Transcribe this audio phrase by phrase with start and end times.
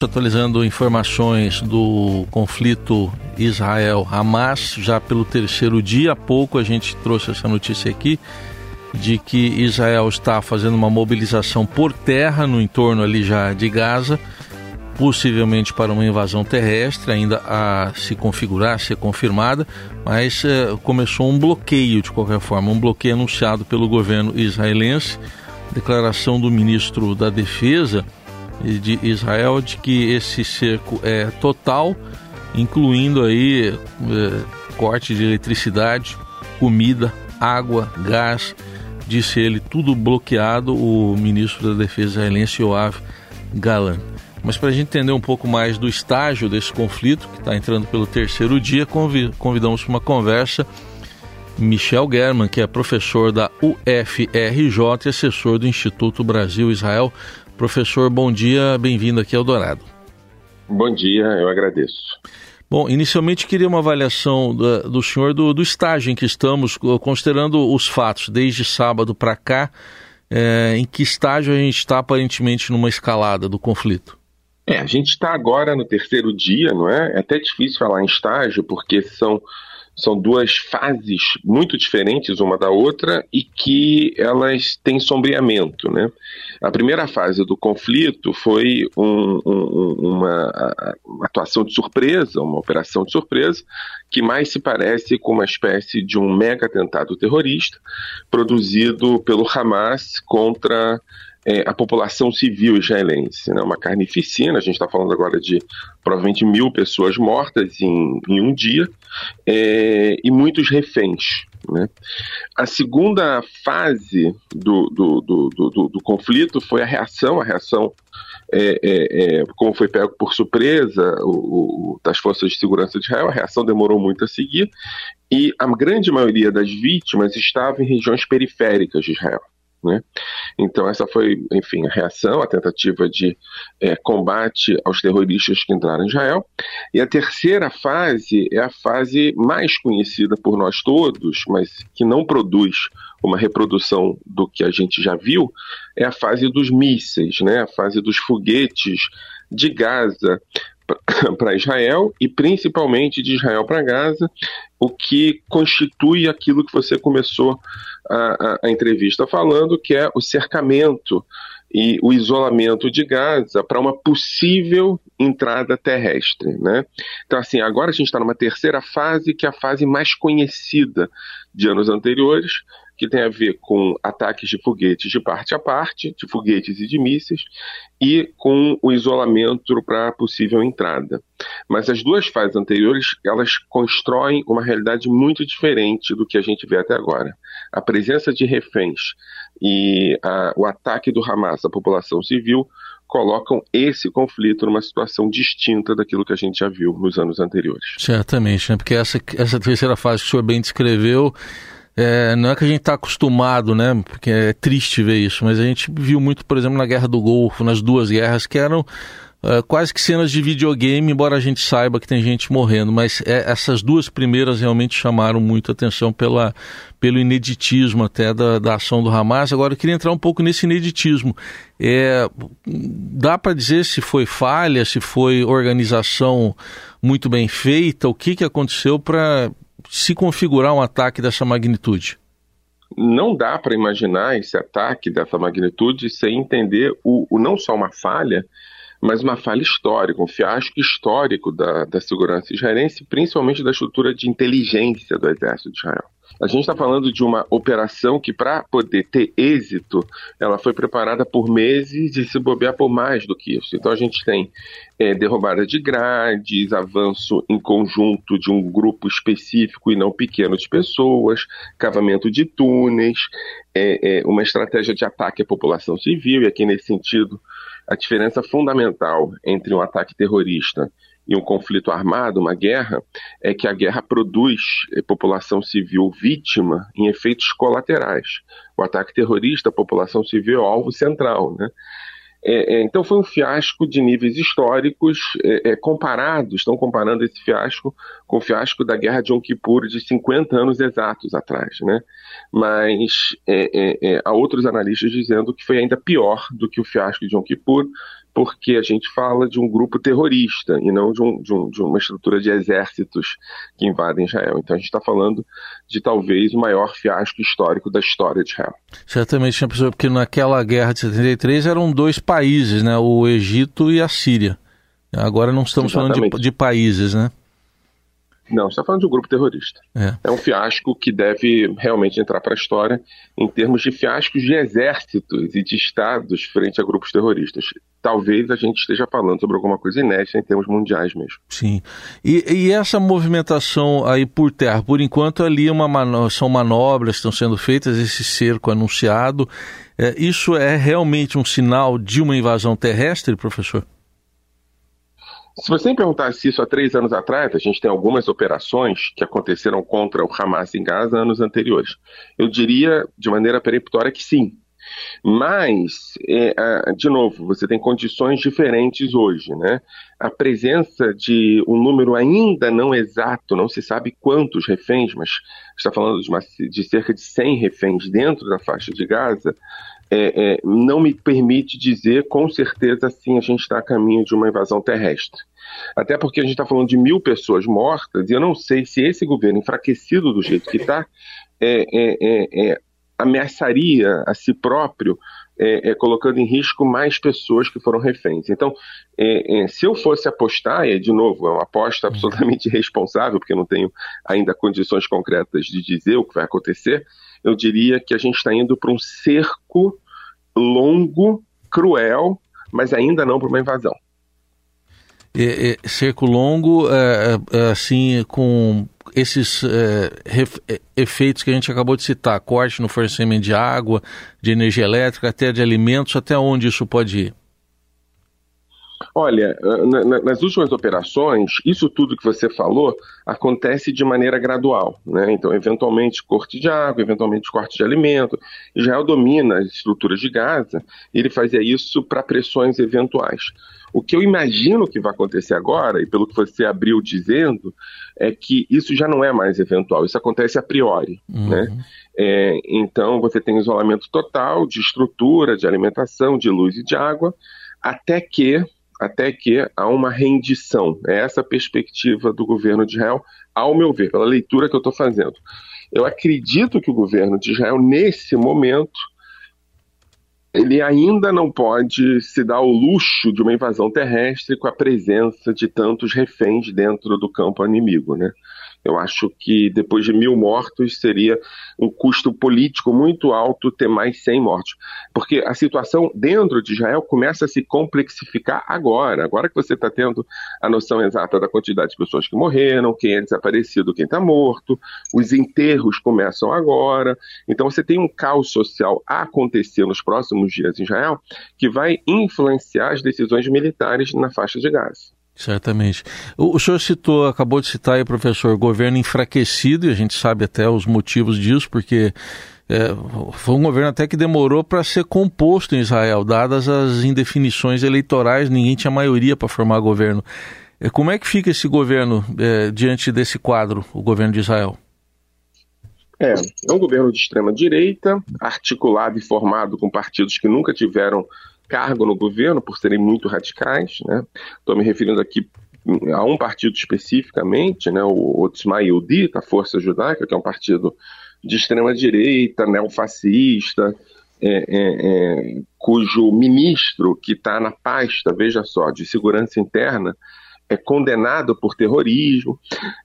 [0.00, 7.48] Atualizando informações do conflito Israel-Hamas, já pelo terceiro dia, há pouco a gente trouxe essa
[7.48, 8.16] notícia aqui
[8.94, 14.20] de que Israel está fazendo uma mobilização por terra no entorno ali já de Gaza,
[14.96, 19.66] possivelmente para uma invasão terrestre, ainda a se configurar, a ser confirmada,
[20.04, 25.18] mas eh, começou um bloqueio de qualquer forma, um bloqueio anunciado pelo governo israelense,
[25.72, 28.04] declaração do ministro da Defesa
[28.62, 31.96] de Israel de que esse cerco é total,
[32.54, 36.16] incluindo aí é, corte de eletricidade,
[36.58, 38.54] comida, água, gás,
[39.06, 42.96] disse ele, tudo bloqueado, o ministro da Defesa israelense Yoav
[43.54, 43.98] Galan.
[44.42, 47.86] Mas para a gente entender um pouco mais do estágio desse conflito, que está entrando
[47.86, 50.66] pelo terceiro dia, convidamos para uma conversa
[51.58, 57.12] Michel German, que é professor da UFRJ e assessor do Instituto Brasil-Israel.
[57.58, 59.84] Professor, bom dia, bem-vindo aqui ao Dourado.
[60.68, 62.16] Bom dia, eu agradeço.
[62.70, 67.74] Bom, inicialmente queria uma avaliação do, do senhor do, do, estágio em que estamos, considerando
[67.74, 69.72] os fatos desde sábado para cá,
[70.30, 74.16] é, em que estágio a gente está aparentemente numa escalada do conflito?
[74.64, 77.16] É, a gente está agora no terceiro dia, não é?
[77.16, 79.42] É até difícil falar em estágio, porque são
[79.98, 85.90] são duas fases muito diferentes uma da outra e que elas têm sombreamento.
[85.90, 86.10] Né?
[86.62, 93.04] A primeira fase do conflito foi um, um, uma, uma atuação de surpresa, uma operação
[93.04, 93.64] de surpresa,
[94.08, 97.78] que mais se parece com uma espécie de um mega atentado terrorista
[98.30, 101.00] produzido pelo Hamas contra
[101.46, 103.52] é, a população civil israelense.
[103.52, 103.62] Né?
[103.62, 105.58] Uma carnificina, a gente está falando agora de
[106.02, 108.88] provavelmente mil pessoas mortas em, em um dia
[109.46, 111.46] é, e muitos reféns.
[111.70, 111.88] Né?
[112.56, 117.92] A segunda fase do, do, do, do, conflito foi a reação, a reação
[118.52, 123.06] é, é, é, como foi pego por surpresa o, o, das forças de segurança de
[123.06, 124.70] Israel, a reação demorou muito a seguir
[125.30, 129.40] e a grande maioria das vítimas estava em regiões periféricas de Israel.
[129.82, 130.02] Né?
[130.58, 133.36] Então, essa foi, enfim, a reação, a tentativa de
[133.80, 136.44] é, combate aos terroristas que entraram em Israel.
[136.92, 142.24] E a terceira fase é a fase mais conhecida por nós todos, mas que não
[142.24, 142.88] produz
[143.22, 145.52] uma reprodução do que a gente já viu,
[145.96, 147.62] é a fase dos mísseis, né?
[147.62, 149.08] a fase dos foguetes
[149.50, 150.40] de Gaza
[151.38, 154.30] para Israel e principalmente de Israel para Gaza,
[154.78, 157.58] o que constitui aquilo que você começou
[158.10, 161.24] a, a, a entrevista falando, que é o cercamento
[161.72, 166.56] e o isolamento de Gaza para uma possível entrada terrestre.
[166.58, 166.84] Né?
[167.26, 171.10] Então, assim, agora a gente está numa terceira fase, que é a fase mais conhecida
[171.54, 172.52] de anos anteriores,
[172.98, 176.86] que tem a ver com ataques de foguetes de parte a parte, de foguetes e
[176.86, 177.44] de mísseis,
[178.00, 181.22] e com o isolamento para possível entrada.
[181.68, 186.66] Mas as duas fases anteriores, elas constroem uma realidade muito diferente do que a gente
[186.66, 187.32] vê até agora.
[187.72, 189.14] A presença de reféns
[189.62, 192.66] e a, o ataque do Hamas à população civil
[193.06, 197.94] colocam esse conflito numa situação distinta daquilo que a gente já viu nos anos anteriores.
[197.96, 198.76] Certamente, né?
[198.76, 201.32] porque essa, essa terceira fase que o senhor bem descreveu
[202.00, 204.00] é, não é que a gente está acostumado, né?
[204.08, 207.20] Porque é triste ver isso, mas a gente viu muito, por exemplo, na Guerra do
[207.20, 208.86] Golfo, nas duas guerras, que eram
[209.42, 213.20] é, quase que cenas de videogame, embora a gente saiba que tem gente morrendo, mas
[213.26, 216.54] é, essas duas primeiras realmente chamaram muito atenção pela,
[217.00, 219.52] pelo ineditismo até da, da ação do Hamas.
[219.52, 221.36] Agora eu queria entrar um pouco nesse ineditismo.
[221.80, 222.30] É,
[222.64, 226.54] dá para dizer se foi falha, se foi organização
[227.02, 229.50] muito bem feita, o que, que aconteceu para
[229.88, 232.18] se configurar um ataque dessa magnitude?
[232.96, 237.90] Não dá para imaginar esse ataque dessa magnitude sem entender o, o, não só uma
[237.92, 238.44] falha,
[239.00, 244.28] mas uma falha histórica, um fiasco histórico da, da segurança israelense, principalmente da estrutura de
[244.28, 246.04] inteligência do exército de Israel.
[246.40, 250.06] A gente está falando de uma operação que, para poder ter êxito,
[250.38, 253.74] ela foi preparada por meses e se bobear por mais do que isso.
[253.74, 254.50] Então a gente tem
[254.98, 260.68] é, derrubada de grades, avanço em conjunto de um grupo específico e não pequeno de
[260.68, 261.44] pessoas,
[261.76, 263.18] cavamento de túneis,
[263.74, 267.40] é, é, uma estratégia de ataque à população civil, e aqui nesse sentido
[267.88, 270.92] a diferença fundamental entre um ataque terrorista
[271.28, 273.02] e um conflito armado, uma guerra,
[273.42, 274.60] é que a guerra produz
[274.94, 278.40] eh, população civil vítima em efeitos colaterais.
[278.76, 281.68] O ataque terrorista, a população civil é o alvo central, né?
[282.42, 287.42] É, é, então foi um fiasco de níveis históricos é, é comparados, estão comparando esse
[287.42, 287.94] fiasco
[288.28, 292.00] com o fiasco da Guerra de Yom Kippur de 50 anos exatos atrás, né?
[292.52, 297.26] Mas é, é, há outros analistas dizendo que foi ainda pior do que o fiasco
[297.26, 297.86] de Yom Kippur,
[298.38, 301.82] porque a gente fala de um grupo terrorista e não de, um, de, um, de
[301.82, 303.36] uma estrutura de exércitos
[303.76, 304.60] que invadem Israel.
[304.60, 305.44] Então a gente está falando
[305.88, 308.74] de talvez o maior fiasco histórico da história de Israel.
[309.04, 312.96] Certamente, porque naquela guerra de 73 eram dois países, né?
[312.96, 314.56] o Egito e a Síria.
[315.12, 316.14] Agora não estamos Exatamente.
[316.14, 317.32] falando de, de países, né?
[318.50, 319.80] Não, está falando de um grupo terrorista.
[319.94, 320.14] É.
[320.24, 323.00] é um fiasco que deve realmente entrar para a história
[323.36, 327.64] em termos de fiascos de exércitos e de estados frente a grupos terroristas.
[328.00, 331.38] Talvez a gente esteja falando sobre alguma coisa inédita em termos mundiais mesmo.
[331.48, 331.82] Sim.
[332.24, 337.18] E, e essa movimentação aí por terra, por enquanto ali uma mano, são manobras que
[337.18, 339.48] estão sendo feitas, esse cerco anunciado.
[339.96, 343.84] É, isso é realmente um sinal de uma invasão terrestre, professor?
[345.60, 349.24] Se você me perguntasse isso há três anos atrás, a gente tem algumas operações que
[349.24, 351.96] aconteceram contra o Hamas em Gaza anos anteriores.
[352.36, 354.52] Eu diria de maneira peremptória que sim.
[355.22, 356.54] Mas, é,
[356.96, 359.82] de novo, você tem condições diferentes hoje, né?
[360.18, 365.28] A presença de um número ainda não exato, não se sabe quantos reféns, mas
[365.76, 369.54] está falando de, uma, de cerca de 100 reféns dentro da faixa de Gaza,
[370.10, 374.34] é, é, não me permite dizer com certeza sim a gente está a caminho de
[374.34, 375.42] uma invasão terrestre.
[375.94, 379.02] Até porque a gente está falando de mil pessoas mortas e eu não sei se
[379.02, 381.06] esse governo enfraquecido do jeito que está
[381.60, 382.80] é, é, é, é,
[383.18, 385.18] ameaçaria a si próprio
[385.58, 388.48] é, é, colocando em risco mais pessoas que foram reféns.
[388.48, 388.72] Então,
[389.18, 392.14] é, se eu fosse apostar, e de novo, é uma aposta uhum.
[392.14, 393.92] absolutamente irresponsável, porque eu não tenho
[394.24, 397.04] ainda condições concretas de dizer o que vai acontecer,
[397.42, 399.98] eu diria que a gente está indo para um cerco
[400.56, 402.40] longo, cruel,
[402.72, 403.94] mas ainda não para uma invasão.
[405.36, 411.54] É, é, cerco longo, é, é, assim, com esses é, ref, é, efeitos que a
[411.54, 414.02] gente acabou de citar, corte no fornecimento de água,
[414.42, 417.34] de energia elétrica, até de alimentos, até onde isso pode ir?
[419.14, 425.00] Olha, na, nas últimas operações, isso tudo que você falou acontece de maneira gradual.
[425.06, 425.32] Né?
[425.32, 428.38] Então, eventualmente, corte de água, eventualmente, corte de alimento.
[428.74, 430.82] Israel domina as estruturas de Gaza
[431.14, 433.52] e ele fazia isso para pressões eventuais.
[433.92, 437.74] O que eu imagino que vai acontecer agora, e pelo que você abriu dizendo,
[438.18, 441.20] é que isso já não é mais eventual, isso acontece a priori.
[441.28, 441.48] Uhum.
[441.48, 441.84] Né?
[442.16, 447.34] É, então, você tem isolamento total de estrutura, de alimentação, de luz e de água,
[447.80, 448.62] até que
[448.98, 450.98] até que há uma rendição.
[451.06, 453.22] É essa a perspectiva do governo de Israel,
[453.54, 455.34] ao meu ver, pela leitura que eu estou fazendo.
[455.92, 458.98] Eu acredito que o governo de Israel, nesse momento,
[460.52, 465.52] ele ainda não pode se dar o luxo de uma invasão terrestre com a presença
[465.52, 468.32] de tantos reféns dentro do campo inimigo, né?
[468.84, 471.38] Eu acho que depois de mil mortos seria
[471.78, 474.76] um custo político muito alto ter mais 100 mortos.
[475.12, 479.24] Porque a situação dentro de Israel começa a se complexificar agora.
[479.24, 480.26] Agora que você está tendo
[480.62, 484.78] a noção exata da quantidade de pessoas que morreram, quem é desaparecido, quem está morto,
[485.14, 487.18] os enterros começam agora.
[487.46, 491.20] Então você tem um caos social a acontecer nos próximos dias em Israel
[491.56, 495.17] que vai influenciar as decisões militares na faixa de Gaza.
[495.38, 496.02] Certamente.
[496.36, 500.68] O, senhor citou, acabou de citar aí, professor, governo enfraquecido, e a gente sabe até
[500.68, 502.12] os motivos disso, porque
[502.68, 502.88] é,
[503.34, 508.50] foi um governo até que demorou para ser composto em Israel, dadas as indefinições eleitorais,
[508.50, 510.24] ninguém tinha maioria para formar governo.
[510.80, 514.76] É, como é que fica esse governo é, diante desse quadro, o governo de Israel?
[516.18, 521.24] É, é um governo de extrema direita, articulado e formado com partidos que nunca tiveram
[521.68, 524.24] cargo no governo por serem muito radicais, né?
[524.58, 525.48] Estou me referindo aqui
[526.14, 528.02] a um partido especificamente, né?
[528.02, 528.78] O Otzma
[529.34, 530.94] a Força Judaica, que é um partido
[531.42, 533.94] de extrema direita, neofascista,
[534.40, 540.16] é, é, é, cujo ministro que está na pasta, veja só, de segurança interna,
[540.68, 542.58] é condenado por terrorismo.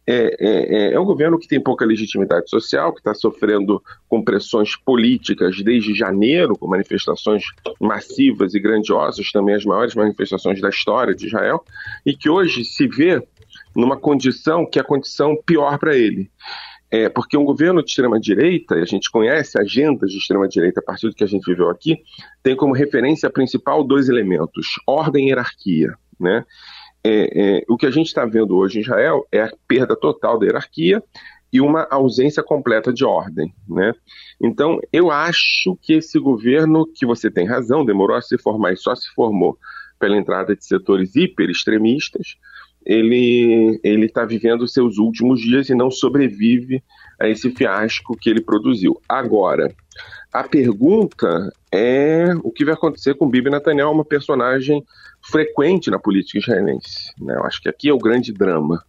[0.05, 4.22] É, é, é, é, um governo que tem pouca legitimidade social, que está sofrendo com
[4.22, 7.43] pressões políticas desde janeiro, com manifestações
[7.79, 11.63] massivas e grandiosas, também as maiores manifestações da história de Israel,
[12.05, 13.22] e que hoje se vê
[13.75, 16.29] numa condição que é a condição pior para ele.
[16.91, 21.10] É, porque um governo de extrema-direita, e a gente conhece agendas de extrema-direita a partir
[21.10, 21.98] do que a gente viveu aqui,
[22.43, 25.96] tem como referência principal dois elementos: ordem e hierarquia.
[26.20, 26.46] Né?
[27.03, 30.39] É, é, o que a gente está vendo hoje em Israel é a perda total
[30.39, 31.03] da hierarquia
[31.51, 33.53] e uma ausência completa de ordem.
[33.67, 33.93] Né?
[34.41, 38.77] Então, eu acho que esse governo, que você tem razão, demorou a se formar e
[38.77, 39.57] só se formou
[40.00, 42.38] pela entrada de setores hiper extremistas,
[42.86, 46.83] ele está vivendo seus últimos dias e não sobrevive
[47.19, 49.00] a esse fiasco que ele produziu.
[49.07, 49.74] Agora,
[50.33, 54.83] a pergunta é o que vai acontecer com Bibi Netanyahu, uma personagem
[55.25, 57.11] frequente na política israelense.
[57.19, 57.35] Né?
[57.35, 58.83] Eu acho que aqui é o grande drama.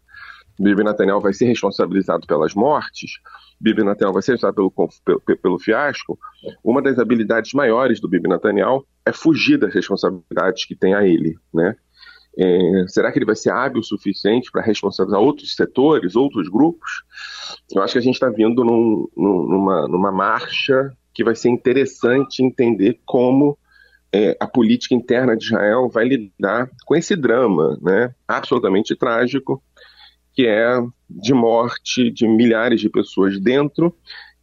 [0.58, 3.18] Bibi Netanyahu vai ser responsabilizado pelas mortes,
[3.60, 6.18] Bibi Netanyahu vai ser responsável pelo, pelo, pelo, fiasco.
[6.62, 11.36] Uma das habilidades maiores do Bibi Netanyahu é fugir das responsabilidades que tem a ele,
[11.52, 11.74] né?
[12.36, 17.04] É, será que ele vai ser hábil o suficiente para responsabilizar outros setores, outros grupos?
[17.72, 22.42] Eu acho que a gente está vindo num, numa, numa marcha que vai ser interessante
[22.42, 23.56] entender como
[24.14, 29.60] é, a política interna de Israel vai lidar com esse drama, né, absolutamente trágico,
[30.32, 30.80] que é
[31.10, 33.92] de morte de milhares de pessoas dentro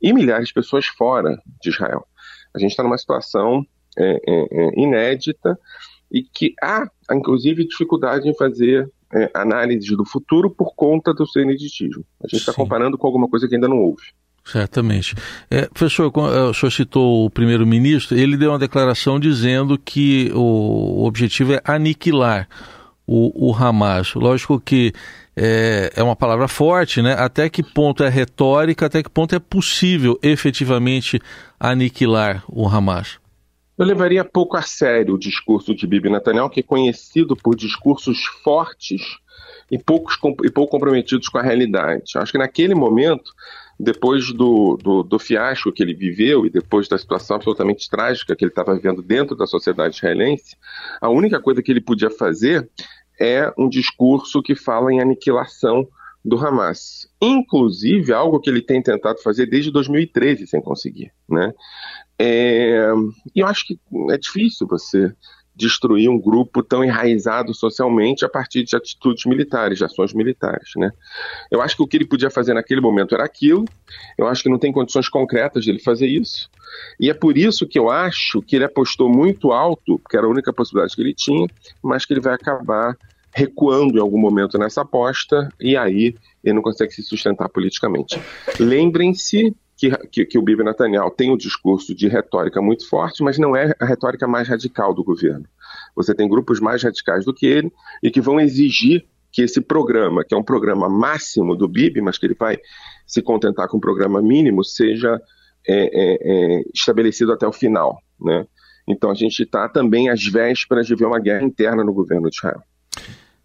[0.01, 2.05] e milhares de pessoas fora de Israel.
[2.53, 3.65] A gente está numa situação
[3.97, 5.57] é, é, é, inédita
[6.11, 11.43] e que há, inclusive, dificuldade em fazer é, análises do futuro por conta do seu
[11.43, 12.03] ineditismo.
[12.21, 14.03] A gente está comparando com alguma coisa que ainda não houve.
[14.51, 15.15] Certamente.
[15.49, 21.05] É, professor, é, o senhor citou o primeiro-ministro, ele deu uma declaração dizendo que o
[21.05, 22.49] objetivo é aniquilar
[23.07, 24.13] o, o Hamas.
[24.13, 24.91] Lógico que
[25.37, 27.13] é, é uma palavra forte, né?
[27.17, 31.21] Até que ponto é retórica, até que ponto é possível efetivamente
[31.57, 33.19] aniquilar o Hamas?
[33.77, 38.17] Eu levaria pouco a sério o discurso de Bibi Netanyahu, que é conhecido por discursos
[38.43, 39.01] fortes
[39.71, 42.17] e, poucos, e pouco comprometidos com a realidade.
[42.17, 43.31] Acho que naquele momento
[43.81, 48.45] depois do, do, do, fiasco que ele viveu e depois da situação absolutamente trágica que
[48.45, 50.55] ele estava vivendo dentro da sociedade israelense,
[51.01, 52.69] a única coisa que ele podia fazer
[53.19, 55.87] é um discurso que fala em aniquilação
[56.23, 57.07] do Hamas.
[57.19, 61.11] Inclusive, algo que ele tem tentado fazer desde 2013 sem conseguir.
[61.27, 61.51] Né?
[62.19, 62.91] É,
[63.35, 63.79] e eu acho que
[64.11, 65.11] é difícil você
[65.61, 70.71] destruir um grupo tão enraizado socialmente a partir de atitudes militares, de ações militares.
[70.75, 70.91] Né?
[71.49, 73.65] Eu acho que o que ele podia fazer naquele momento era aquilo,
[74.17, 76.49] eu acho que não tem condições concretas de ele fazer isso,
[76.99, 80.29] e é por isso que eu acho que ele apostou muito alto, que era a
[80.29, 81.47] única possibilidade que ele tinha,
[81.83, 82.97] mas que ele vai acabar
[83.33, 88.19] recuando em algum momento nessa aposta, e aí ele não consegue se sustentar politicamente.
[88.59, 93.39] Lembrem-se que, que, que o Bibi Netanyahu tem um discurso de retórica muito forte, mas
[93.39, 95.45] não é a retórica mais radical do governo.
[95.95, 97.71] Você tem grupos mais radicais do que ele
[98.03, 102.19] e que vão exigir que esse programa, que é um programa máximo do Bibi, mas
[102.19, 102.59] que ele vai
[103.07, 105.19] se contentar com um programa mínimo, seja
[105.67, 107.97] é, é, é, estabelecido até o final.
[108.19, 108.45] Né?
[108.87, 112.35] Então a gente está também às vésperas de ver uma guerra interna no governo de
[112.35, 112.61] Israel.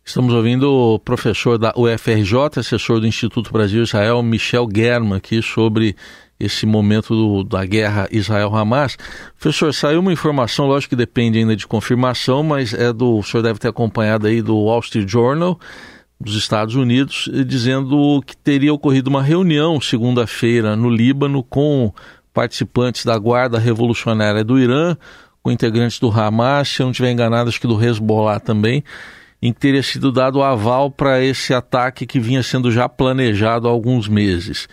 [0.05, 5.97] Estamos ouvindo o professor da UFRJ, assessor do Instituto Brasil-Israel, Michel German, aqui sobre
[6.39, 8.97] esse momento do, da guerra Israel-Hamas.
[9.39, 13.43] Professor, saiu uma informação, lógico que depende ainda de confirmação, mas é do, o senhor
[13.43, 15.59] deve ter acompanhado aí do Wall Street Journal
[16.19, 21.93] dos Estados Unidos, dizendo que teria ocorrido uma reunião segunda-feira no Líbano com
[22.33, 24.97] participantes da Guarda Revolucionária do Irã,
[25.43, 28.83] com integrantes do Hamas, se eu não estiver enganado, acho que do Hezbollah também,
[29.41, 33.71] em que teria sido dado aval para esse ataque que vinha sendo já planejado há
[33.71, 34.69] alguns meses.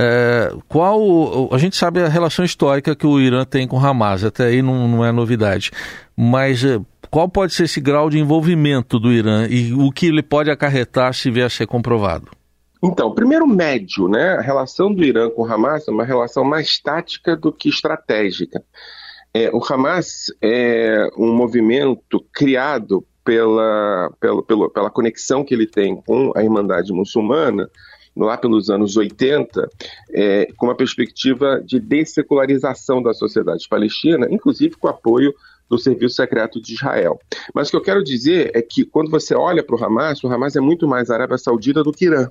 [0.00, 4.44] É, qual a gente sabe a relação histórica que o Irã tem com Hamas, até
[4.44, 5.72] aí não, não é novidade.
[6.16, 10.22] Mas é, qual pode ser esse grau de envolvimento do Irã e o que ele
[10.22, 12.30] pode acarretar se vier a ser comprovado?
[12.80, 14.36] Então, primeiro médio, né?
[14.36, 18.62] A relação do Irã com o Hamas é uma relação mais tática do que estratégica.
[19.34, 26.32] É, o Hamas é um movimento criado pela, pela, pela conexão que ele tem com
[26.36, 27.68] a Irmandade Muçulmana,
[28.16, 29.68] lá pelos anos 80,
[30.12, 35.34] é, com uma perspectiva de dessecularização da sociedade palestina, inclusive com apoio
[35.68, 37.20] do Serviço Secreto de Israel.
[37.54, 40.28] Mas o que eu quero dizer é que quando você olha para o Hamas, o
[40.28, 42.30] Hamas é muito mais Arábia Saudita do que Irã.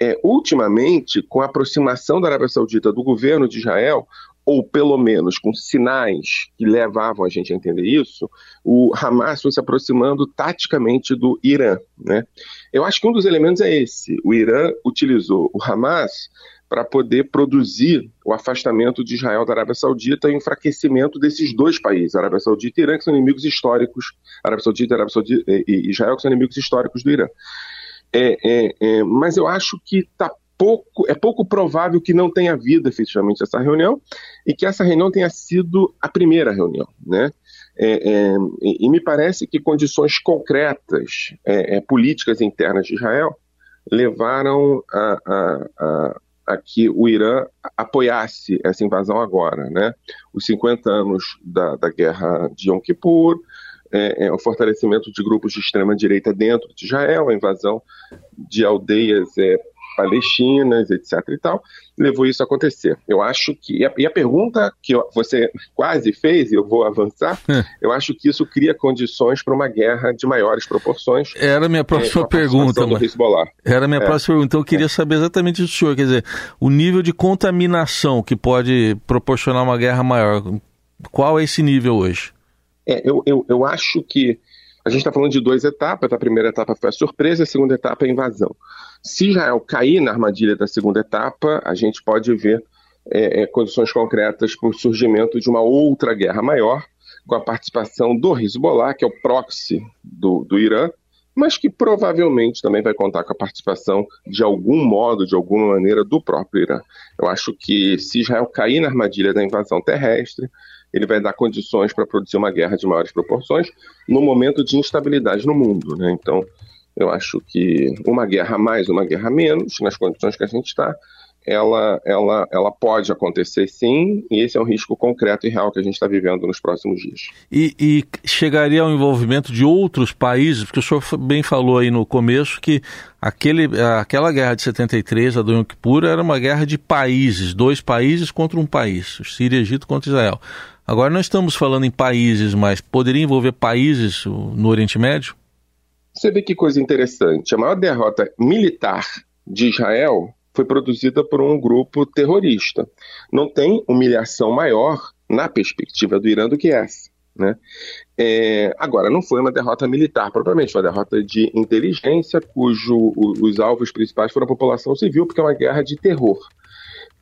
[0.00, 4.06] É, ultimamente, com a aproximação da Arábia Saudita do governo de Israel,
[4.44, 8.28] ou pelo menos com sinais que levavam a gente a entender isso,
[8.64, 11.78] o Hamas foi se aproximando taticamente do Irã.
[11.98, 12.24] Né?
[12.72, 16.28] Eu acho que um dos elementos é esse: o Irã utilizou o Hamas
[16.68, 21.78] para poder produzir o afastamento de Israel da Arábia Saudita e o enfraquecimento desses dois
[21.78, 24.06] países, Arábia Saudita e Irã, que são inimigos históricos,
[24.42, 27.26] Arábia Saudita, Arábia Saudita e Israel, que são inimigos históricos do Irã.
[28.10, 30.30] É, é, é, mas eu acho que está
[30.62, 34.00] pouco, é pouco provável que não tenha havido efetivamente essa reunião
[34.46, 37.32] e que essa reunião tenha sido a primeira reunião, né?
[37.76, 43.36] É, é, e me parece que condições concretas, é, é políticas internas de Israel,
[43.90, 47.44] levaram a, a, a, a, que o Irã
[47.76, 49.92] apoiasse essa invasão agora, né?
[50.32, 53.40] Os 50 anos da, da guerra de Yom Kippur,
[53.90, 57.82] é, é, o fortalecimento de grupos de extrema direita dentro de Israel, a invasão
[58.48, 59.36] de aldeias
[59.96, 61.12] palestinas, etc.
[61.28, 61.62] e tal,
[61.98, 62.98] levou isso a acontecer.
[63.06, 63.78] Eu acho que.
[63.78, 67.64] E a, e a pergunta que você quase fez, e eu vou avançar, é.
[67.80, 71.32] eu acho que isso cria condições para uma guerra de maiores proporções.
[71.36, 72.86] Era a minha próxima é, pergunta.
[72.86, 73.16] Mas...
[73.64, 74.04] Era a minha é.
[74.04, 74.46] próxima pergunta.
[74.46, 74.88] Então eu queria é.
[74.88, 76.24] saber exatamente do senhor, quer dizer,
[76.58, 80.42] o nível de contaminação que pode proporcionar uma guerra maior.
[81.10, 82.32] Qual é esse nível hoje?
[82.86, 84.38] É, eu, eu, eu acho que
[84.84, 86.12] a gente está falando de duas etapas.
[86.12, 88.54] A primeira etapa foi a surpresa, a segunda etapa é a invasão.
[89.02, 92.64] Se Israel cair na armadilha da segunda etapa, a gente pode ver
[93.10, 96.84] é, é, condições concretas para o surgimento de uma outra guerra maior,
[97.26, 100.90] com a participação do Hezbollah, que é o proxy do, do Irã,
[101.34, 106.04] mas que provavelmente também vai contar com a participação, de algum modo, de alguma maneira,
[106.04, 106.80] do próprio Irã.
[107.20, 110.48] Eu acho que se Israel cair na armadilha da invasão terrestre,
[110.92, 113.68] ele vai dar condições para produzir uma guerra de maiores proporções
[114.06, 115.96] no momento de instabilidade no mundo.
[115.96, 116.12] Né?
[116.12, 116.44] Então,
[116.96, 120.94] eu acho que uma guerra mais, uma guerra menos, nas condições que a gente está,
[121.46, 125.80] ela, ela, ela pode acontecer sim, e esse é um risco concreto e real que
[125.80, 127.30] a gente está vivendo nos próximos dias.
[127.50, 132.06] E, e, chegaria ao envolvimento de outros países, porque o senhor bem falou aí no
[132.06, 132.80] começo que
[133.20, 133.68] aquele,
[133.98, 138.30] aquela guerra de 73, a do Yom Kippur, era uma guerra de países, dois países
[138.30, 140.40] contra um país, Síria Egito contra Israel.
[140.86, 145.34] Agora, nós estamos falando em países, mas poderia envolver países no Oriente Médio?
[146.14, 147.54] Você vê que coisa interessante.
[147.54, 149.06] A maior derrota militar
[149.46, 152.88] de Israel foi produzida por um grupo terrorista.
[153.32, 157.10] Não tem humilhação maior na perspectiva do Irã do que essa.
[157.34, 157.56] Né?
[158.18, 163.58] É, agora, não foi uma derrota militar propriamente, foi uma derrota de inteligência, cujo os
[163.58, 166.38] alvos principais foram a população civil, porque é uma guerra de terror.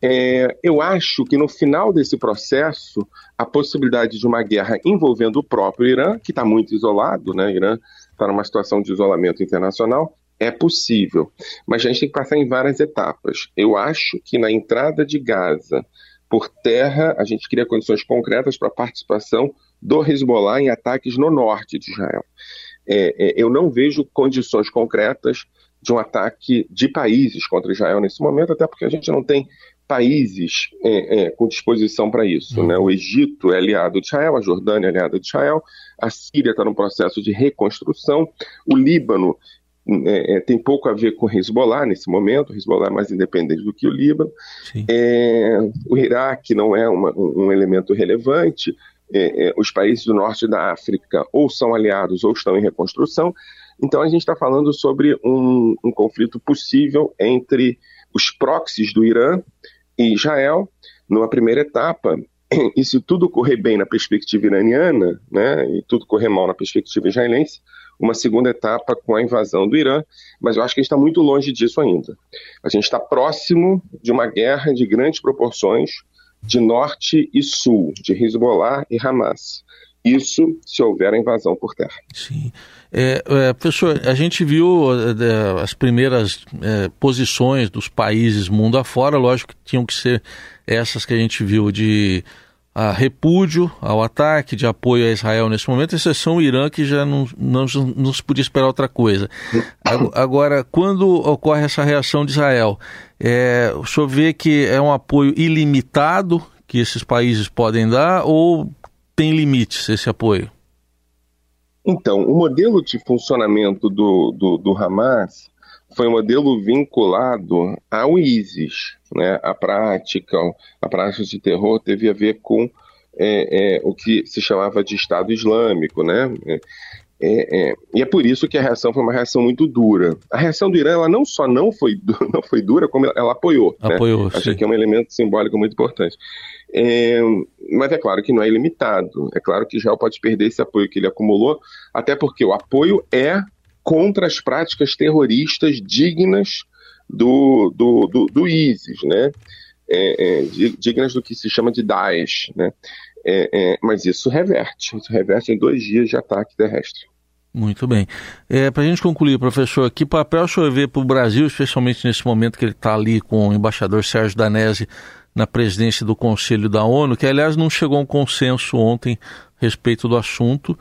[0.03, 3.07] É, eu acho que no final desse processo,
[3.37, 7.55] a possibilidade de uma guerra envolvendo o próprio Irã, que está muito isolado, né?
[7.55, 7.79] Irã
[8.21, 11.33] está numa situação de isolamento internacional, é possível.
[11.67, 13.49] Mas a gente tem que passar em várias etapas.
[13.57, 15.85] Eu acho que na entrada de Gaza
[16.29, 21.29] por terra, a gente cria condições concretas para a participação do Hezbollah em ataques no
[21.29, 22.25] norte de Israel.
[22.87, 25.45] É, é, eu não vejo condições concretas
[25.83, 29.49] de um ataque de países contra Israel nesse momento, até porque a gente não tem
[29.91, 32.61] países é, é, com disposição para isso.
[32.61, 32.69] Uhum.
[32.69, 32.79] Né?
[32.79, 35.61] O Egito é aliado de Israel, a Jordânia é aliada de Israel,
[36.01, 38.29] a Síria está num processo de reconstrução,
[38.65, 39.37] o Líbano
[40.07, 43.73] é, é, tem pouco a ver com Hezbollah nesse momento, Hezbollah é mais independente do
[43.73, 44.31] que o Líbano.
[44.89, 48.73] É, o Iraque não é uma, um elemento relevante,
[49.13, 53.35] é, os países do norte da África ou são aliados ou estão em reconstrução.
[53.83, 57.77] Então a gente está falando sobre um, um conflito possível entre
[58.15, 59.43] os proxies do Irã
[60.01, 60.67] e Israel,
[61.09, 62.17] numa primeira etapa,
[62.75, 67.09] e se tudo correr bem na perspectiva iraniana, né, e tudo correr mal na perspectiva
[67.09, 67.61] israelense,
[67.99, 70.03] uma segunda etapa com a invasão do Irã,
[70.41, 72.17] mas eu acho que a gente está muito longe disso ainda.
[72.63, 75.91] A gente está próximo de uma guerra de grandes proporções
[76.43, 79.63] de norte e sul, de Hezbollah e Hamas.
[80.05, 82.01] Isso se houver a invasão por terra.
[82.13, 82.51] Sim.
[82.93, 89.17] É, é, professor, a gente viu é, as primeiras é, posições dos países mundo afora,
[89.17, 90.23] lógico que tinham que ser
[90.67, 92.25] essas que a gente viu de
[92.75, 97.05] a repúdio ao ataque, de apoio a Israel nesse momento, exceção o Irã, que já
[97.05, 99.29] não, não, não se podia esperar outra coisa.
[100.15, 102.79] Agora, quando ocorre essa reação de Israel,
[103.19, 108.73] é, o senhor vê que é um apoio ilimitado que esses países podem dar ou
[109.21, 110.51] tem limites esse apoio?
[111.85, 115.51] Então, o modelo de funcionamento do, do, do Hamas
[115.95, 118.97] foi um modelo vinculado ao ISIS.
[119.15, 119.39] Né?
[119.43, 120.39] A prática,
[120.81, 122.71] a prática de terror teve a ver com
[123.19, 126.33] é, é, o que se chamava de Estado Islâmico, né?
[126.47, 126.61] É,
[127.23, 130.17] é, é, e é por isso que a reação foi uma reação muito dura.
[130.33, 132.01] A reação do Irã, ela não só não foi,
[132.33, 133.77] não foi dura, como ela, apoiou.
[133.79, 134.31] Apoiou, né?
[134.33, 136.17] Acho que é um elemento simbólico muito importante.
[137.71, 139.31] Mas é claro que não é ilimitado.
[139.35, 141.61] É claro que Israel pode perder esse apoio que ele acumulou,
[141.95, 143.41] até porque o apoio é
[143.83, 146.65] contra as práticas terroristas dignas
[147.09, 149.31] do, do, do, do ISIS, né?
[149.93, 150.43] É, é,
[150.79, 152.73] dignas do que se chama de Daesh, né?
[153.25, 157.11] É, é, mas isso reverte, isso reverte em dois dias de ataque terrestre.
[157.53, 158.07] Muito bem.
[158.49, 162.07] É, para a gente concluir, professor, que papel o senhor vê para o Brasil, especialmente
[162.07, 164.87] nesse momento que ele está ali com o embaixador Sérgio Danese
[165.35, 169.19] na presidência do Conselho da ONU, que aliás não chegou a um consenso ontem
[169.61, 170.79] a respeito do assunto.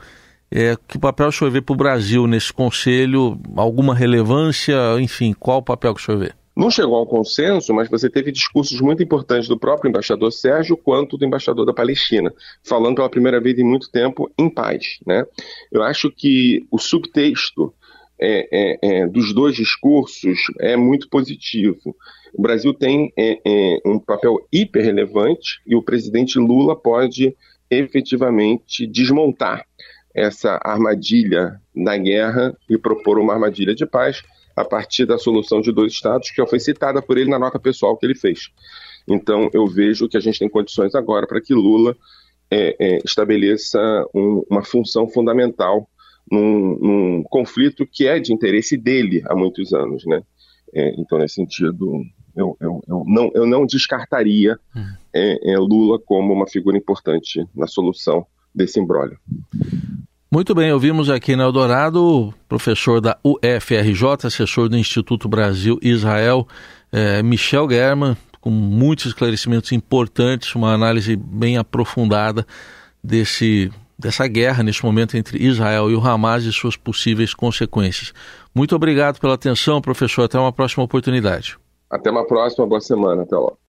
[0.50, 3.38] É, que papel o senhor vê para o Brasil nesse conselho?
[3.56, 4.74] Alguma relevância?
[5.00, 6.32] Enfim, qual o papel que o senhor vê?
[6.56, 11.16] Não chegou ao consenso, mas você teve discursos muito importantes do próprio embaixador Sérgio quanto
[11.16, 14.98] do embaixador da Palestina, falando pela primeira vez em muito tempo em paz.
[15.06, 15.24] Né?
[15.70, 17.72] Eu acho que o subtexto
[18.20, 21.96] é, é, é, dos dois discursos é muito positivo.
[22.34, 27.34] O Brasil tem é, é, um papel hiper relevante e o presidente Lula pode
[27.70, 29.64] efetivamente desmontar
[30.14, 34.22] essa armadilha na guerra e propor uma armadilha de paz
[34.56, 37.58] a partir da solução de dois estados, que já foi citada por ele na nota
[37.58, 38.50] pessoal que ele fez.
[39.08, 41.96] Então, eu vejo que a gente tem condições agora para que Lula
[42.50, 43.80] é, é, estabeleça
[44.14, 45.88] um, uma função fundamental
[46.30, 50.22] num, num, conflito que é de interesse dele há muitos anos, né?
[50.72, 52.04] É, então, nesse sentido,
[52.36, 54.86] eu, eu, eu, não, eu não descartaria hum.
[55.14, 59.18] é, é, Lula como uma figura importante na solução desse imbróglio.
[60.32, 66.46] Muito bem, ouvimos aqui na Eldorado, professor da UFRJ, assessor do Instituto Brasil Israel,
[66.92, 72.46] é, Michel German, com muitos esclarecimentos importantes, uma análise bem aprofundada
[73.02, 78.12] desse, dessa guerra neste momento entre Israel e o Hamas e suas possíveis consequências.
[78.54, 80.24] Muito obrigado pela atenção, professor.
[80.24, 81.58] Até uma próxima oportunidade.
[81.88, 83.22] Até uma próxima, boa semana.
[83.22, 83.60] Até logo.